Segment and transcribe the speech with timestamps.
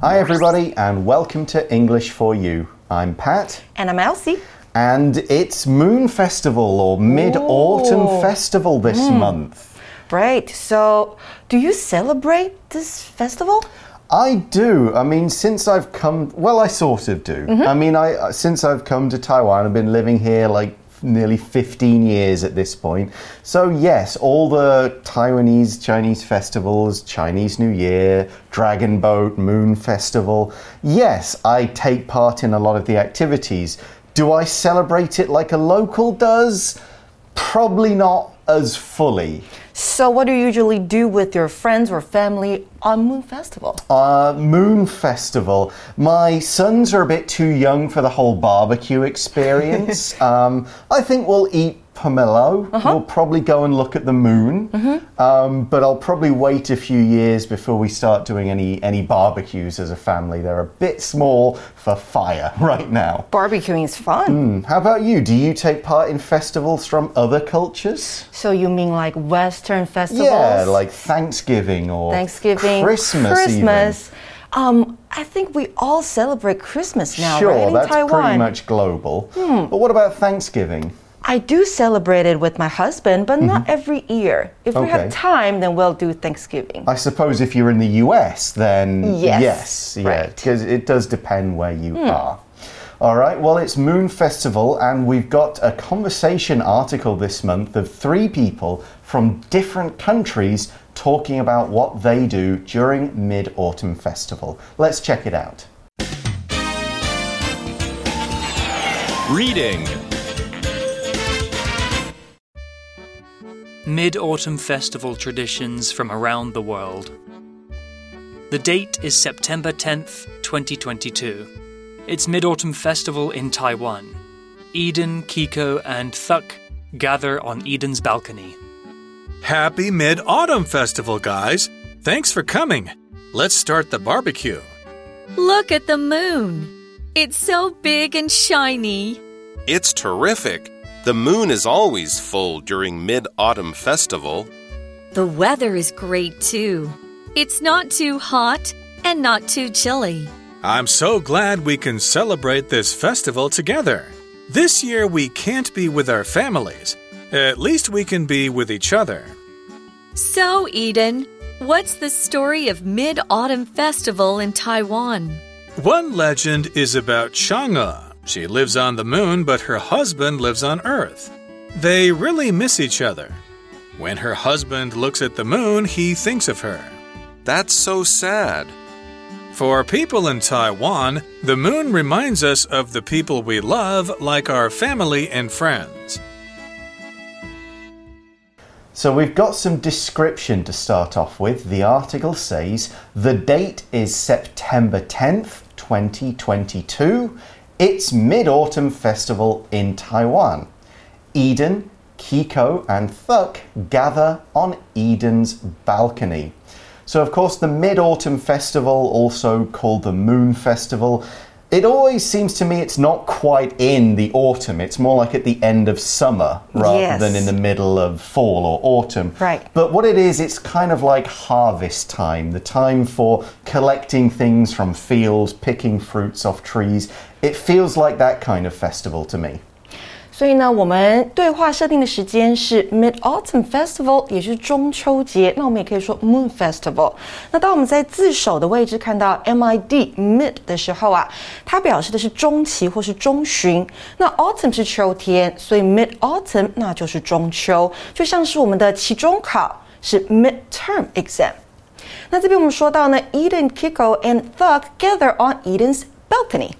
[0.00, 2.68] Hi, everybody, and welcome to English for You.
[2.90, 3.62] I'm Pat.
[3.76, 4.38] And I'm Elsie.
[4.74, 9.18] And it's Moon Festival or Mid Autumn Festival this hmm.
[9.18, 9.80] month.
[10.10, 10.50] Right.
[10.50, 11.16] So,
[11.48, 13.64] do you celebrate this festival?
[14.10, 14.94] I do.
[14.94, 17.46] I mean, since I've come, well, I sort of do.
[17.46, 17.62] Mm-hmm.
[17.62, 21.36] I mean, I uh, since I've come to Taiwan, I've been living here like nearly
[21.36, 23.12] 15 years at this point.
[23.42, 30.52] So, yes, all the Taiwanese Chinese festivals, Chinese New Year, Dragon Boat, Moon Festival,
[30.82, 33.78] yes, I take part in a lot of the activities.
[34.14, 36.80] Do I celebrate it like a local does?
[37.34, 39.42] Probably not as fully.
[39.72, 43.76] So, what do you usually do with your friends or family on Moon Festival?
[43.90, 45.72] Uh, Moon Festival.
[45.96, 50.20] My sons are a bit too young for the whole barbecue experience.
[50.20, 52.70] um, I think we'll eat pomelo.
[52.84, 54.70] We'll probably go and look at the moon.
[55.18, 59.78] Um, but I'll probably wait a few years before we start doing any, any barbecues
[59.78, 60.40] as a family.
[60.42, 63.26] They're a bit small for fire right now.
[63.30, 64.64] Barbecuing is fun.
[64.64, 65.20] How about you?
[65.20, 68.26] Do you take part in festivals from other cultures?
[68.32, 70.28] So, you mean like Western festivals?
[70.28, 73.48] Yeah, like Thanksgiving or Thanksgiving, Christmas.
[73.48, 73.66] even.
[73.66, 74.10] Christmas.
[74.54, 77.72] Um, I think we all celebrate Christmas now, Sure, right?
[77.72, 79.30] That's pretty much global.
[79.34, 80.92] But what about Thanksgiving?
[81.26, 84.52] I do celebrate it with my husband, but not every year.
[84.64, 84.90] If we Mm-hmm.
[84.90, 86.84] Have time, then we'll do Thanksgiving.
[86.86, 90.36] I suppose if you're in the US, then Yes, yes, yeah, right.
[90.36, 92.38] because it does depend where you are.
[93.00, 97.90] All right, well, it's Moon Festival, and we've got a conversation article this month of
[97.90, 104.58] three people from different countries talking about what they do during Mid Autumn Festival.
[104.78, 105.66] Let's check it out.
[109.30, 109.86] Reading
[113.86, 117.10] Mid Autumn Festival traditions from around the world.
[118.50, 122.02] The date is September 10th, 2022.
[122.06, 124.16] It's Mid Autumn Festival in Taiwan.
[124.72, 126.58] Eden, Kiko, and Thuk
[126.96, 128.56] gather on Eden's balcony.
[129.42, 131.68] Happy Mid Autumn Festival, guys!
[132.00, 132.90] Thanks for coming.
[133.34, 134.62] Let's start the barbecue.
[135.36, 136.70] Look at the moon.
[137.14, 139.20] It's so big and shiny.
[139.66, 140.70] It's terrific.
[141.04, 144.48] The moon is always full during Mid Autumn Festival.
[145.12, 146.90] The weather is great too.
[147.36, 148.72] It's not too hot
[149.04, 150.26] and not too chilly.
[150.62, 154.06] I'm so glad we can celebrate this festival together.
[154.48, 156.96] This year we can't be with our families.
[157.32, 159.26] At least we can be with each other.
[160.14, 161.26] So, Eden,
[161.58, 165.36] what's the story of Mid Autumn Festival in Taiwan?
[165.82, 168.03] One legend is about Chang'e.
[168.24, 171.30] She lives on the moon, but her husband lives on Earth.
[171.76, 173.34] They really miss each other.
[173.98, 176.82] When her husband looks at the moon, he thinks of her.
[177.44, 178.66] That's so sad.
[179.52, 184.70] For people in Taiwan, the moon reminds us of the people we love, like our
[184.70, 186.18] family and friends.
[188.92, 191.64] So we've got some description to start off with.
[191.64, 197.38] The article says the date is September 10th, 2022.
[197.78, 200.68] It's Mid Autumn Festival in Taiwan.
[201.34, 206.52] Eden, Kiko, and Thuk gather on Eden's balcony.
[207.04, 211.24] So, of course, the Mid Autumn Festival, also called the Moon Festival,
[211.70, 214.80] it always seems to me it's not quite in the autumn.
[214.80, 217.18] It's more like at the end of summer rather Yes.
[217.20, 219.34] than in the middle of fall or autumn.
[219.40, 219.66] Right.
[219.74, 224.72] But what it is, it's kind of like harvest time, the time for collecting things
[224.72, 227.08] from fields, picking fruits off trees.
[227.44, 229.58] It feels like that kind of festival to me.
[230.32, 235.52] 所以呢，我们对话设定的时间是 Mid Autumn Festival，也是中秋节。
[235.56, 237.12] 那我们也可以说 Moon Festival。
[237.50, 241.28] 那当我们在字首的位置看到 mid mid 的时候啊，
[241.66, 243.86] 它表示的是中期或是中旬。
[244.16, 251.52] 那 Autumn 是秋天，所以 Mid Autumn 那就是中秋，就像是我们的期中考是 Mid Term Exam。
[252.30, 256.70] 那这边我们说到呢，Eden, Kiko and Thuk gather on Eden's balcony。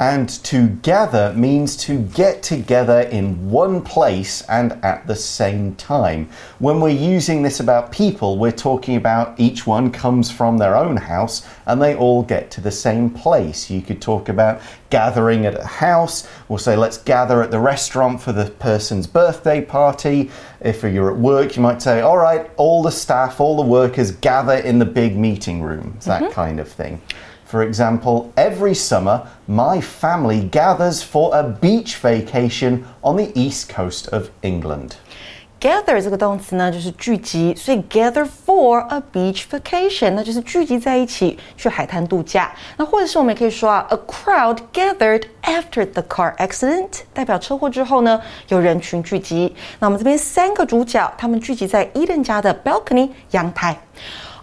[0.00, 6.30] And to gather means to get together in one place and at the same time.
[6.58, 10.96] When we're using this about people, we're talking about each one comes from their own
[10.96, 13.68] house and they all get to the same place.
[13.68, 18.20] You could talk about gathering at a house, or say, let's gather at the restaurant
[18.20, 20.30] for the person's birthday party.
[20.60, 24.10] If you're at work, you might say, all right, all the staff, all the workers
[24.10, 26.32] gather in the big meeting room, that mm-hmm.
[26.32, 27.00] kind of thing.
[27.49, 34.11] For example, every summer, my family gathers for a beach vacation on the east coast
[34.11, 34.93] of England.
[35.65, 42.51] gather 这个动词呢，就是聚集，所以 gather for a beach vacation，那就是聚集在一起去海滩度假。
[42.77, 49.55] 那或者是我们也可以说啊，a crowd gathered after the car accident，代表车祸之后呢，有人群聚集。
[49.79, 53.75] 那我们这边三个主角，他们聚集在伊登家的 balcony 阳台。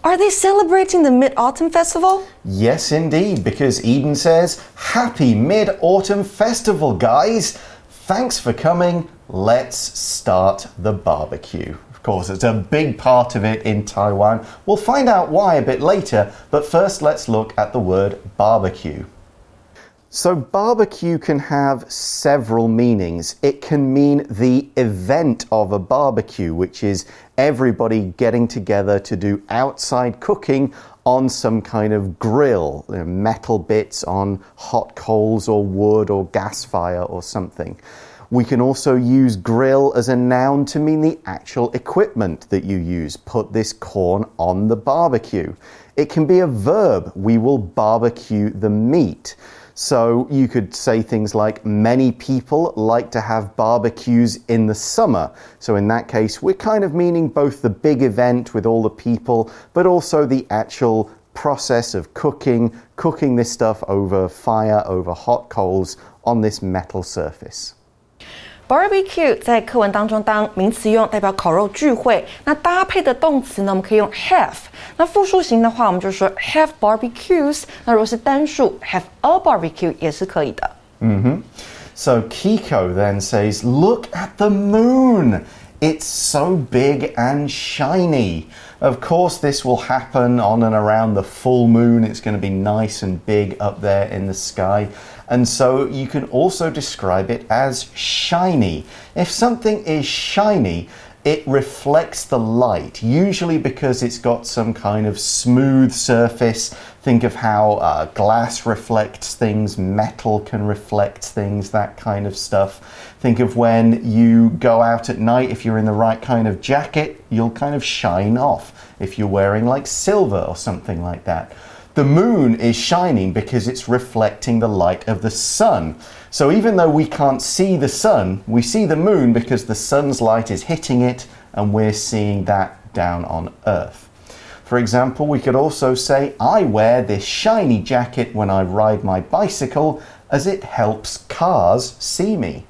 [0.07, 2.25] Are they celebrating the Mid Autumn Festival?
[2.45, 7.57] Yes, indeed, because Eden says, Happy Mid Autumn Festival, guys!
[7.89, 9.09] Thanks for coming.
[9.27, 11.75] Let's start the barbecue.
[11.91, 14.47] Of course, it's a big part of it in Taiwan.
[14.65, 19.03] We'll find out why a bit later, but first let's look at the word barbecue.
[20.17, 23.35] So, barbecue can have several meanings.
[23.43, 27.05] It can mean the event of a barbecue, which is
[27.37, 30.73] everybody getting together to do outside cooking
[31.05, 36.25] on some kind of grill, you know, metal bits on hot coals or wood or
[36.29, 37.79] gas fire or something.
[38.29, 42.77] We can also use grill as a noun to mean the actual equipment that you
[42.77, 43.15] use.
[43.15, 45.53] Put this corn on the barbecue.
[45.95, 47.13] It can be a verb.
[47.15, 49.37] We will barbecue the meat.
[49.75, 55.33] So you could say things like, many people like to have barbecues in the summer.
[55.59, 58.89] So in that case, we're kind of meaning both the big event with all the
[58.89, 65.47] people, but also the actual process of cooking, cooking this stuff over fire, over hot
[65.47, 65.95] coals
[66.25, 67.75] on this metal surface.
[68.68, 72.24] Barbecue 在课文当中当名词用，代表烤肉聚会。
[72.44, 74.54] 那搭配的动词呢，我们可以用 have。
[74.96, 77.64] 那复数型的话，我们就说 have barbecues。
[77.84, 80.70] 那如果是单数，have a barbecue 也是可以的。
[81.00, 81.36] Mm -hmm.
[81.94, 85.42] So Kiko then says, Look at the moon.
[85.79, 88.49] It's so big and shiny.
[88.81, 92.03] Of course, this will happen on and around the full moon.
[92.03, 94.89] It's going to be nice and big up there in the sky.
[95.29, 98.85] And so you can also describe it as shiny.
[99.15, 100.89] If something is shiny,
[101.23, 106.73] it reflects the light, usually because it's got some kind of smooth surface.
[107.07, 113.15] Think of how uh, glass reflects things, metal can reflect things, that kind of stuff.
[113.21, 116.59] Think of when you go out at night, if you're in the right kind of
[116.59, 118.93] jacket, you'll kind of shine off.
[118.99, 121.55] If you're wearing like silver or something like that.
[121.93, 125.95] The moon is shining because it's reflecting the light of the sun.
[126.29, 130.19] So even though we can't see the sun, we see the moon because the sun's
[130.19, 134.06] light is hitting it and we're seeing that down on Earth.
[134.66, 139.20] For example, we could also say, I wear this shiny jacket when I ride my
[139.20, 142.64] bicycle as it helps cars see me.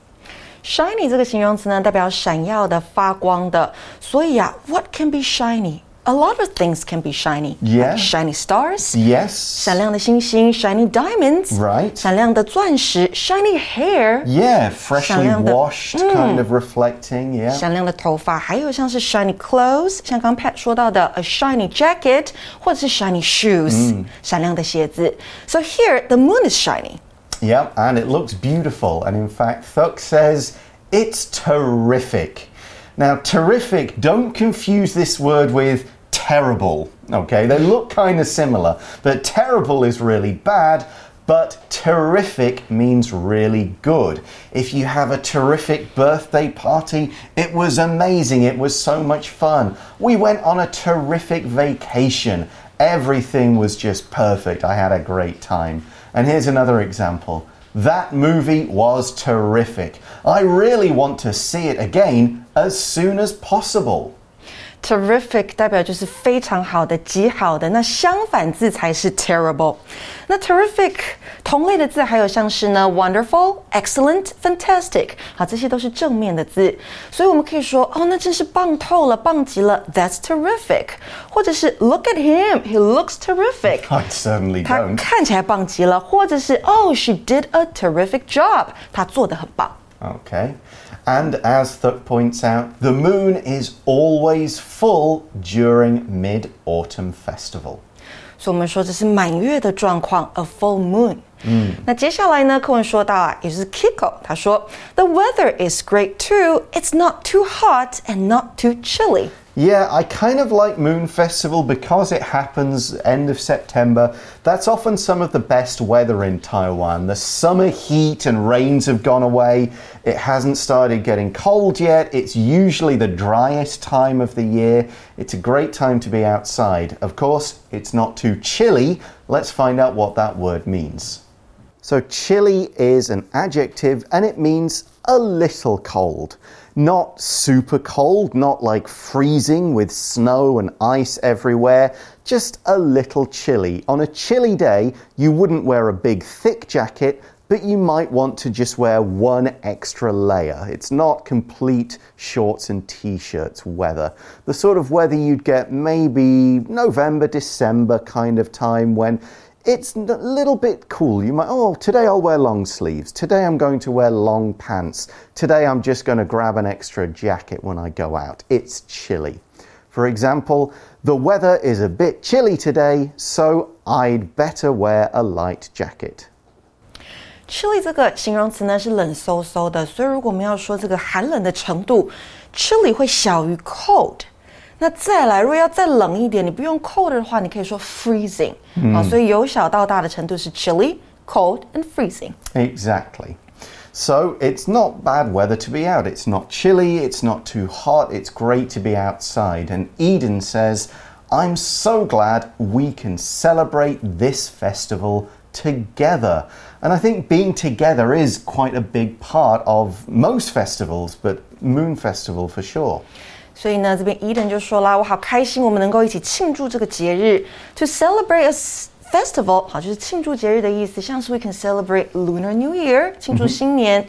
[0.64, 3.72] Shiny 这个形容词呢，代表闪耀的、发光的。
[4.00, 5.18] 所以啊，What can be
[6.06, 7.56] shiny？a lot of things can be shiny.
[7.62, 7.92] Yeah.
[7.92, 8.94] Like shiny stars.
[8.96, 9.30] Yes.
[9.64, 11.58] 闪亮的星星 shiny diamonds.
[11.58, 11.94] Right.
[11.94, 14.24] 闪亮的钻石 shiny hair.
[14.24, 17.32] Yeah, freshly washed, kind of reflecting.
[17.32, 17.50] Yeah.
[17.50, 22.28] 闪亮的头发，还有像是 shiny clothes，像刚 Pat 说到的 a shiny jacket，
[22.58, 25.16] 或者是 shiny shoes，、闪亮的鞋子。
[25.46, 26.96] So here the moon is shiny.
[27.40, 29.04] Yeah, and it looks beautiful.
[29.04, 30.52] And in fact, Thuk says
[30.90, 32.48] it's terrific.
[32.94, 35.86] Now, terrific, don't confuse this word with
[36.27, 36.91] terrible.
[37.09, 40.85] Okay, they look kind of similar, but terrible is really bad.
[41.25, 44.21] But terrific means really good.
[44.51, 48.43] If you have a terrific birthday party, it was amazing.
[48.43, 49.77] It was so much fun.
[49.99, 52.49] We went on a terrific vacation.
[52.79, 54.63] Everything was just perfect.
[54.65, 55.85] I had a great time.
[56.13, 57.47] And here's another example.
[57.73, 59.99] That movie was terrific.
[60.25, 64.17] I really want to see it again as soon as possible
[64.82, 69.76] Terrific 代表就是非常好的、极好的，那相反字才是 terrible。
[70.26, 70.94] 那 terrific
[71.44, 76.76] 同类的字还有像是呢 wonderful、excellent、fantastic，好，这些都是正面的字，
[77.12, 80.86] 所以我们可以说哦，那真是棒透了、棒极了，That's terrific，
[81.30, 83.82] 或者是 Look at him, he looks terrific。
[83.88, 84.96] I certainly 他 don't.
[84.96, 89.76] 看起来棒极了，或者是 Oh, she did a terrific job，她做的很棒。
[90.00, 90.54] Okay.
[91.06, 97.78] And as Thuk points out, the moon is always full during Mid Autumn Festival.
[98.38, 101.16] 所以我们说这是满月的状况，a full moon。
[101.44, 106.62] 嗯，那接下来呢，课文说到啊，也就是 Kiko，他说，The weather is great too.
[106.72, 109.30] It's not too hot and not too chilly.
[109.57, 114.15] Yeah, I kind of like Moon Festival because it happens end of September.
[114.43, 117.07] That's often some of the best weather in Taiwan.
[117.07, 119.71] The summer heat and rains have gone away.
[120.05, 122.13] It hasn't started getting cold yet.
[122.13, 124.87] It's usually the driest time of the year.
[125.17, 126.95] It's a great time to be outside.
[127.01, 129.01] Of course, it's not too chilly.
[129.27, 131.23] Let's find out what that word means.
[131.81, 136.37] So, chilly is an adjective and it means a little cold.
[136.77, 143.83] Not super cold, not like freezing with snow and ice everywhere, just a little chilly.
[143.87, 148.37] On a chilly day, you wouldn't wear a big thick jacket, but you might want
[148.37, 150.67] to just wear one extra layer.
[150.69, 154.13] It's not complete shorts and t shirts weather.
[154.45, 159.19] The sort of weather you'd get maybe November, December kind of time when
[159.66, 161.22] it's a little bit cool.
[161.22, 163.12] You might, oh, today I'll wear long sleeves.
[163.12, 165.08] Today I'm going to wear long pants.
[165.34, 168.42] Today I'm just going to grab an extra jacket when I go out.
[168.50, 169.40] It's chilly.
[169.90, 170.72] For example,
[171.04, 176.28] the weather is a bit chilly today, so I'd better wear a light jacket.
[177.46, 182.10] Chilly 这个形容词呢是冷飕飕的，所以如果我们要说这个寒冷的程度，
[182.54, 184.20] chilly 会小于 cold。
[184.78, 189.02] 那再来，如果要再冷一点，你不用 cold 的话，你可以说 freezing、嗯、啊。
[189.02, 192.32] 所以由小到大的程度是 chilly、cold and freezing.
[192.54, 193.36] Exactly.
[193.92, 196.06] So it's not bad weather to be out.
[196.06, 199.70] It's not chilly, it's not too hot, it's great to be outside.
[199.70, 200.88] And Eden says,
[201.30, 206.46] I'm so glad we can celebrate this festival together.
[206.80, 211.94] And I think being together is quite a big part of most festivals, but Moon
[211.94, 213.02] Festival for sure.
[213.56, 217.44] 所以呢，这边 Eden 就说啦，我好开心，我们能够一起庆祝这个节日，
[217.76, 218.52] to celebrate a
[219.12, 224.08] festival，好，就是庆祝节日的意思，像是 we can celebrate Lunar New Year，庆祝新年。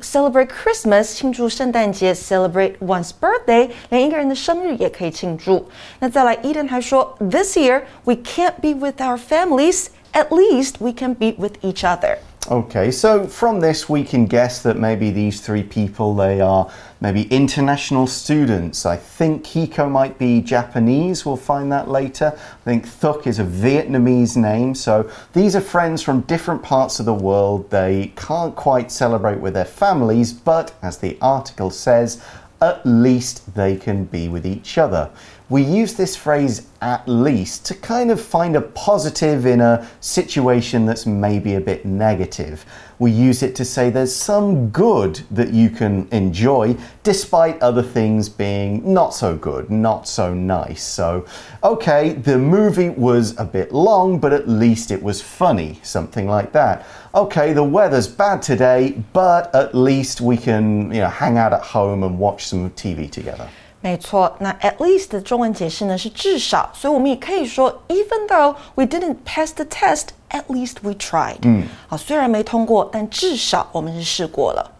[0.00, 5.66] Celebrate Christmas，庆祝圣诞节；Celebrate one's birthday，连一个人的生日也可以庆祝。
[5.98, 9.86] 那再来，Eden 还说，This year we can't be with our families.
[10.12, 12.18] At least we can be with each other.
[12.46, 16.68] Okay, so from this we can guess that maybe these three people they are
[16.99, 18.85] maybe international students.
[18.85, 22.33] I think Kiko might be Japanese, we'll find that later.
[22.35, 24.75] I think Thuk is a Vietnamese name.
[24.75, 27.69] So these are friends from different parts of the world.
[27.69, 32.23] They can't quite celebrate with their families, but as the article says,
[32.61, 35.11] at least they can be with each other
[35.49, 40.85] we use this phrase at least to kind of find a positive in a situation
[40.85, 42.65] that's maybe a bit negative.
[42.99, 48.27] We use it to say there's some good that you can enjoy despite other things
[48.27, 50.83] being not so good, not so nice.
[50.83, 51.25] So,
[51.63, 56.51] okay, the movie was a bit long, but at least it was funny, something like
[56.51, 56.85] that.
[57.15, 61.61] Okay, the weather's bad today, but at least we can, you know, hang out at
[61.61, 63.49] home and watch some TV together.
[63.86, 71.38] 没错，那 at least 的中文解释呢是至少，所以我们也可以说，even though we didn't pass the test, at least we tried。
[71.42, 74.70] 嗯，好，虽然没通过，但至少我们是试过了。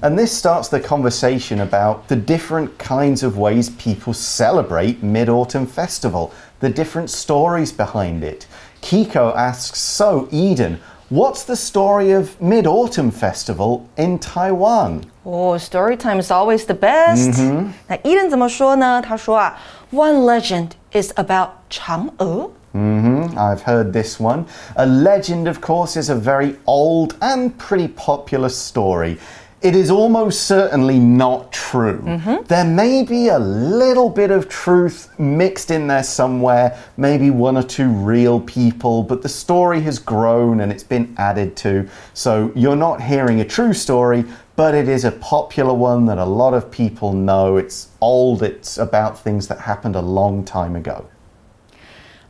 [0.00, 5.66] And this starts the conversation about the different kinds of ways people celebrate Mid Autumn
[5.66, 6.30] Festival,
[6.60, 8.46] the different stories behind it.
[8.80, 10.78] Kiko asks, So, Eden,
[11.10, 15.04] What's the story of Mid Autumn Festival in Taiwan?
[15.24, 17.30] Oh, story time is always the best.
[17.40, 17.72] Mm-hmm.
[17.88, 19.00] 那 Eden 怎么说呢？
[19.00, 19.56] 他说啊，
[19.90, 22.50] One legend is about 嫦娥。
[22.74, 23.38] Mm-hmm.
[23.38, 24.44] I've heard this one.
[24.76, 29.16] A legend, of course, is a very old and pretty popular story
[29.62, 32.00] it is almost certainly not true.
[32.04, 32.46] Mm -hmm.
[32.46, 37.64] There may be a little bit of truth mixed in there somewhere, maybe one or
[37.64, 41.90] two real people, but the story has grown and it's been added to.
[42.14, 44.24] So you're not hearing a true story,
[44.56, 47.58] but it is a popular one that a lot of people know.
[47.58, 51.04] It's old, it's about things that happened a long time ago.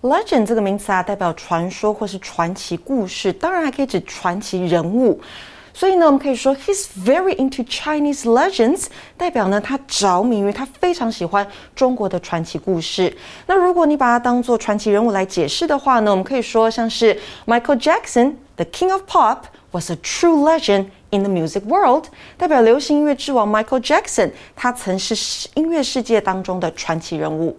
[0.00, 5.21] Legend 这个名词啊，代表传说或是传奇故事，当然还可以指传奇人物。
[5.73, 8.87] 所以呢，我们可以说 he's very into Chinese legends，
[9.17, 11.47] 代表呢他着迷于他非常喜欢
[11.77, 13.17] 中国的传奇故事。
[13.47, 27.57] 那如果你把它当做传奇人物来解释的话呢，我们可以说像是 Michael Jackson，the King of Pop was a true legend in the music world，代表流行音乐之王 Michael Jackson，他曾是音乐世界当中的传奇人物。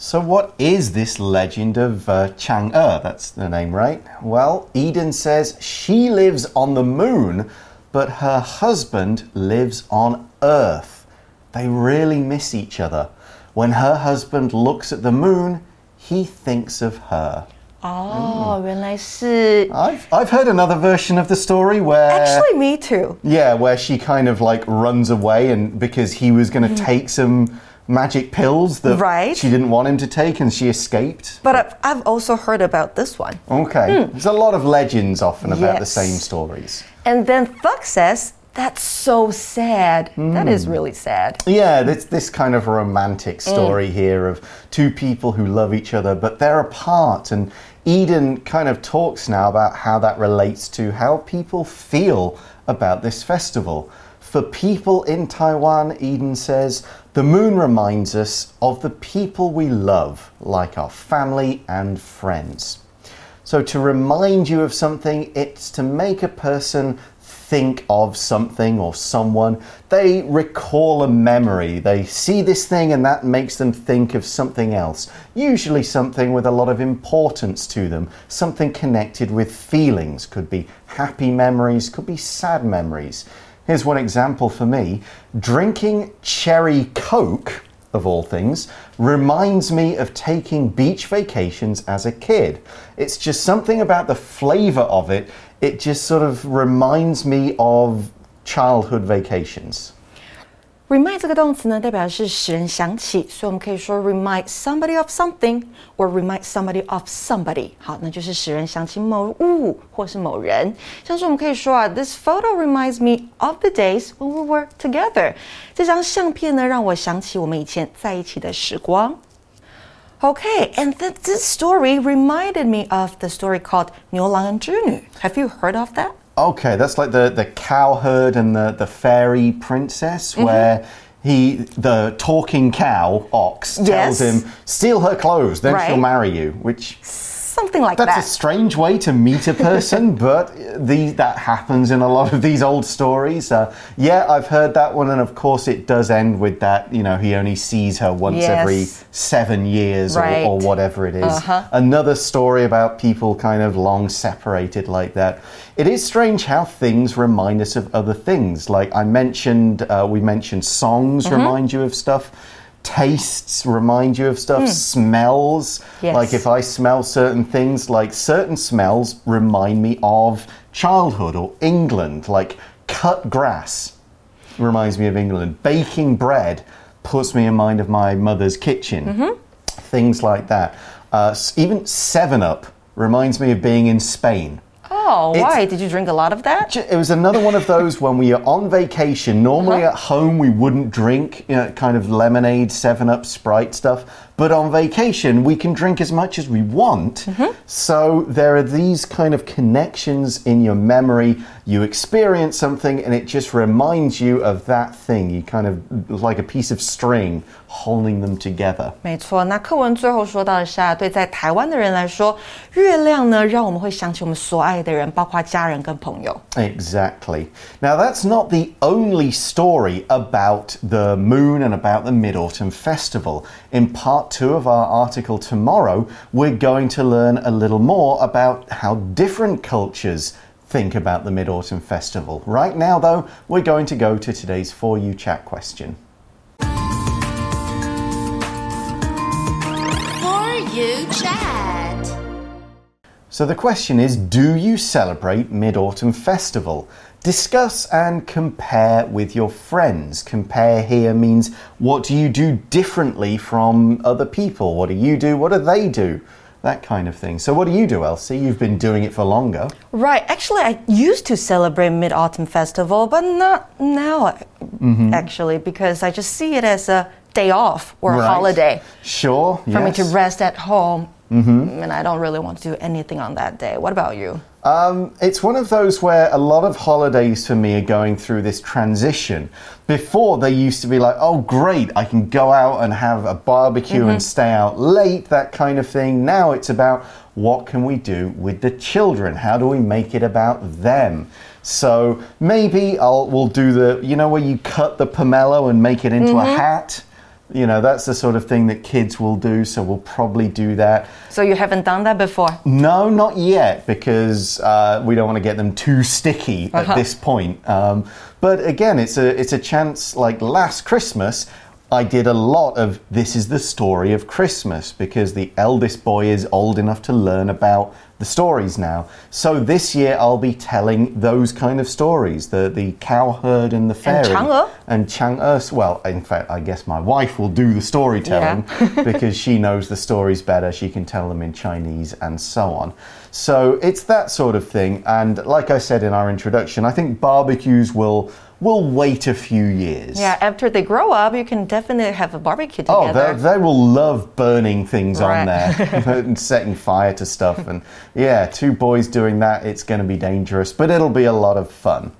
[0.00, 3.02] So, what is this legend of uh, Chang'e?
[3.02, 4.00] That's the name, right?
[4.22, 7.50] Well, Eden says she lives on the moon,
[7.90, 11.04] but her husband lives on Earth.
[11.50, 13.08] They really miss each other.
[13.54, 15.64] When her husband looks at the moon,
[15.96, 17.48] he thinks of her.
[17.82, 19.72] Oh, mm.
[19.72, 23.18] I've I've heard another version of the story where actually me too.
[23.24, 26.86] Yeah, where she kind of like runs away and because he was going to mm.
[26.86, 29.36] take some magic pills that right.
[29.36, 31.40] she didn't want him to take and she escaped.
[31.42, 33.40] But I've, I've also heard about this one.
[33.50, 34.04] Okay.
[34.04, 34.12] Hmm.
[34.12, 35.80] There's a lot of legends often about yes.
[35.80, 36.84] the same stories.
[37.04, 40.10] And then Thuk says, that's so sad.
[40.16, 40.32] Mm.
[40.32, 40.72] That is hmm.
[40.72, 41.42] really sad.
[41.46, 43.50] Yeah, it's this kind of romantic hmm.
[43.50, 43.92] story mm.
[43.92, 47.30] here of two people who love each other, but they're apart.
[47.30, 47.52] And
[47.84, 53.22] Eden kind of talks now about how that relates to how people feel about this
[53.22, 53.90] festival.
[54.18, 56.86] For people in Taiwan, Eden says,
[57.18, 62.78] the moon reminds us of the people we love, like our family and friends.
[63.42, 68.94] So, to remind you of something, it's to make a person think of something or
[68.94, 69.60] someone.
[69.88, 71.80] They recall a memory.
[71.80, 75.10] They see this thing and that makes them think of something else.
[75.34, 80.24] Usually something with a lot of importance to them, something connected with feelings.
[80.24, 83.24] Could be happy memories, could be sad memories.
[83.68, 85.02] Here's one example for me
[85.38, 92.60] drinking cherry coke of all things, reminds me of taking beach vacations as a kid.
[92.96, 98.10] It's just something about the flavor of it, it just sort of reminds me of
[98.44, 99.92] childhood vacations.
[100.89, 105.63] Remind 这个动词呢，代表的是使人想起，所以我们可以说 remind somebody of something
[105.97, 107.71] or remind somebody of somebody。
[107.79, 110.71] 好，那就是使人想起某物或是某人。
[111.03, 115.33] 像是我们可以说啊，This photo reminds me of the days when we were together。
[115.73, 119.15] 这张相片呢，让我想起我们以前在一起的时光。
[120.19, 125.03] Okay, and th this story reminded me of the story called 牛郎跟织女.
[125.21, 126.11] Have you heard of that?
[126.38, 130.46] Okay, that's like the, the cowherd and the, the fairy princess, mm -hmm.
[130.46, 130.84] where
[131.22, 134.20] he the talking cow ox tells yes.
[134.20, 135.86] him steal her clothes, then right.
[135.86, 136.98] she'll marry you, which
[137.58, 138.16] something like That's that.
[138.16, 140.54] That's a strange way to meet a person, but
[140.86, 143.50] the, that happens in a lot of these old stories.
[143.50, 146.92] Uh, yeah, I've heard that one, and of course, it does end with that.
[146.92, 148.50] You know, he only sees her once yes.
[148.50, 150.44] every seven years right.
[150.44, 151.24] or, or, whatever it is.
[151.24, 151.64] Uh -huh.
[151.72, 155.38] Another story about people kind of long separated like that.
[155.76, 158.68] It is strange how things remind us of other things.
[158.68, 161.38] Like I mentioned, uh, we mentioned songs mm -hmm.
[161.38, 162.30] remind you of stuff
[162.88, 164.68] tastes remind you of stuff, mm.
[164.68, 165.84] smells.
[166.00, 166.14] Yes.
[166.14, 172.28] Like if I smell certain things, like certain smells remind me of childhood or England,
[172.28, 173.98] like cut grass
[174.58, 175.62] reminds me of England.
[175.62, 176.64] Baking bread
[177.02, 179.04] puts me in mind of my mother's kitchen.
[179.04, 179.32] Mm -hmm.
[179.90, 180.74] Things like that.
[181.12, 182.66] Uh, even 7 Up
[182.96, 184.60] reminds me of being in Spain.
[185.10, 185.64] Oh, why?
[185.64, 186.76] Did you drink a lot of that?
[186.76, 189.42] It was another one of those when we are on vacation.
[189.42, 189.92] Normally uh -huh.
[189.92, 194.04] at home, we wouldn't drink you know, kind of lemonade, 7 Up, Sprite stuff.
[194.37, 197.27] But on vacation, we can drink as much as we want.
[197.27, 197.49] Mm -hmm.
[197.67, 201.37] So there are these kind of connections in your memory.
[201.65, 205.29] You experience something and it just reminds you of that thing.
[205.29, 205.75] You kind of
[206.27, 208.91] like a piece of string holding them together.
[209.01, 212.35] 没错，那课文最后说到的是啊，对在台湾的人来说，
[212.73, 216.35] 月亮呢，让我们会想起我们所爱的人，包括家人跟朋友。
[216.55, 217.47] Exactly.
[217.79, 223.43] Now that's not the only story about the moon and about the Mid Autumn Festival.
[223.71, 228.70] In part two of our article tomorrow, we're going to learn a little more about
[228.70, 230.36] how different cultures
[230.66, 232.42] think about the Mid Autumn Festival.
[232.46, 235.96] Right now, though, we're going to go to today's For You Chat question.
[236.60, 236.66] For
[240.74, 241.68] You Chat.
[243.30, 246.88] So the question is Do you celebrate Mid Autumn Festival?
[247.22, 250.22] Discuss and compare with your friends.
[250.22, 254.76] Compare here means what do you do differently from other people?
[254.76, 255.36] What do you do?
[255.36, 256.20] What do they do?
[256.62, 257.38] That kind of thing.
[257.38, 258.36] So, what do you do, Elsie?
[258.36, 259.68] You've been doing it for longer.
[259.92, 260.24] Right.
[260.26, 264.34] Actually, I used to celebrate Mid Autumn Festival, but not now,
[264.80, 265.14] mm -hmm.
[265.14, 268.22] actually, because I just see it as a day off or right.
[268.22, 268.80] a holiday.
[269.02, 269.58] Sure.
[269.64, 269.82] For yes.
[269.82, 271.08] me to rest at home.
[271.30, 271.82] Mm -hmm.
[271.82, 273.76] And I don't really want to do anything on that day.
[273.78, 274.40] What about you?
[274.64, 278.42] Um, it's one of those where a lot of holidays for me are going through
[278.42, 279.48] this transition.
[279.86, 283.34] Before, they used to be like, oh, great, I can go out and have a
[283.34, 284.10] barbecue mm -hmm.
[284.10, 284.30] and mm-hmm.
[284.30, 286.24] stay out late, that kind of thing.
[286.24, 287.00] Now it's about
[287.34, 289.36] what can we do with the children?
[289.36, 291.26] How do we make it about them?
[291.62, 296.06] So maybe I'll we'll do the you know where you cut the pomelo and make
[296.06, 296.42] it into mm -hmm.
[296.42, 296.60] a mm-hmm.
[296.60, 297.04] hat.
[297.52, 300.76] You know, that's the sort of thing that kids will do, so we'll probably do
[300.76, 301.08] that.
[301.30, 302.48] So you haven't done that before?
[302.66, 306.80] No, not yet, because uh, we don't want to get them too sticky uh -huh.
[306.80, 306.94] at uh-huh.
[306.94, 307.68] this point.
[307.68, 308.04] Um,
[308.40, 310.14] but again, it's a it's a chance.
[310.26, 311.46] Like last Christmas,
[311.90, 316.26] I did a lot of this is the story of Christmas because the eldest boy
[316.26, 319.08] is old enough to learn about the stories now.
[319.30, 323.94] So this year I'll be telling those kind of stories the, the cowherd and the
[323.94, 324.28] fairy.
[324.28, 324.36] Er.
[324.36, 324.66] And Chang'e.
[324.66, 324.70] Er.
[324.86, 325.72] And Chang'e.
[325.72, 329.02] Well, in fact, I guess my wife will do the storytelling yeah.
[329.04, 330.70] because she knows the stories better.
[330.70, 332.92] She can tell them in Chinese and so on.
[333.30, 335.02] So it's that sort of thing.
[335.06, 339.64] And like I said in our introduction, I think barbecues will will wait a few
[339.64, 340.18] years.
[340.18, 343.26] Yeah, after they grow up, you can definitely have a barbecue oh, together.
[343.28, 345.40] Oh, they, they will love burning things right.
[345.40, 347.66] on there and setting fire to stuff.
[347.68, 347.82] And
[348.14, 351.56] yeah, two boys doing that, it's going to be dangerous, but it'll be a lot
[351.56, 352.12] of fun.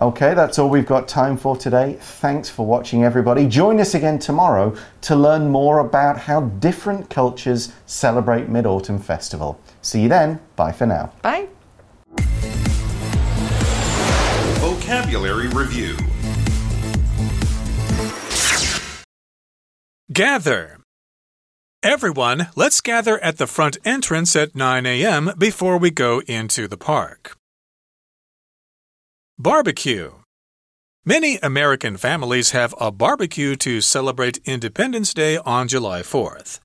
[0.00, 1.96] Okay, that's all we've got time for today.
[2.00, 3.46] Thanks for watching, everybody.
[3.46, 9.60] Join us again tomorrow to learn more about how different cultures celebrate Mid Autumn Festival.
[9.82, 10.40] See you then.
[10.56, 11.12] Bye for now.
[11.22, 11.48] Bye.
[14.86, 15.96] Vocabulary Review
[20.12, 20.78] Gather.
[21.82, 25.32] Everyone, let's gather at the front entrance at 9 a.m.
[25.36, 27.36] before we go into the park.
[29.36, 30.12] Barbecue.
[31.04, 36.60] Many American families have a barbecue to celebrate Independence Day on July 4th.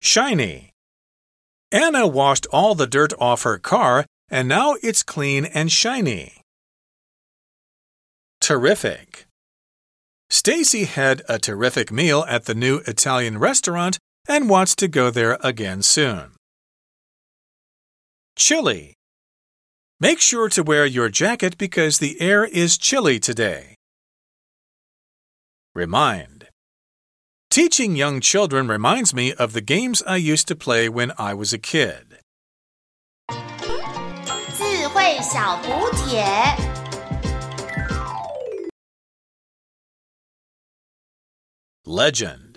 [0.00, 0.70] Shiny.
[1.70, 6.42] Anna washed all the dirt off her car and now it's clean and shiny.
[8.40, 9.26] Terrific.
[10.28, 13.96] Stacy had a terrific meal at the new Italian restaurant
[14.28, 16.32] and wants to go there again soon.
[18.34, 18.94] Chilly.
[20.00, 23.76] Make sure to wear your jacket because the air is chilly today.
[25.76, 26.48] Remind.
[27.50, 31.52] Teaching young children reminds me of the games I used to play when I was
[31.52, 32.13] a kid.
[35.04, 36.24] 慧小补帖。
[41.84, 42.53] Legend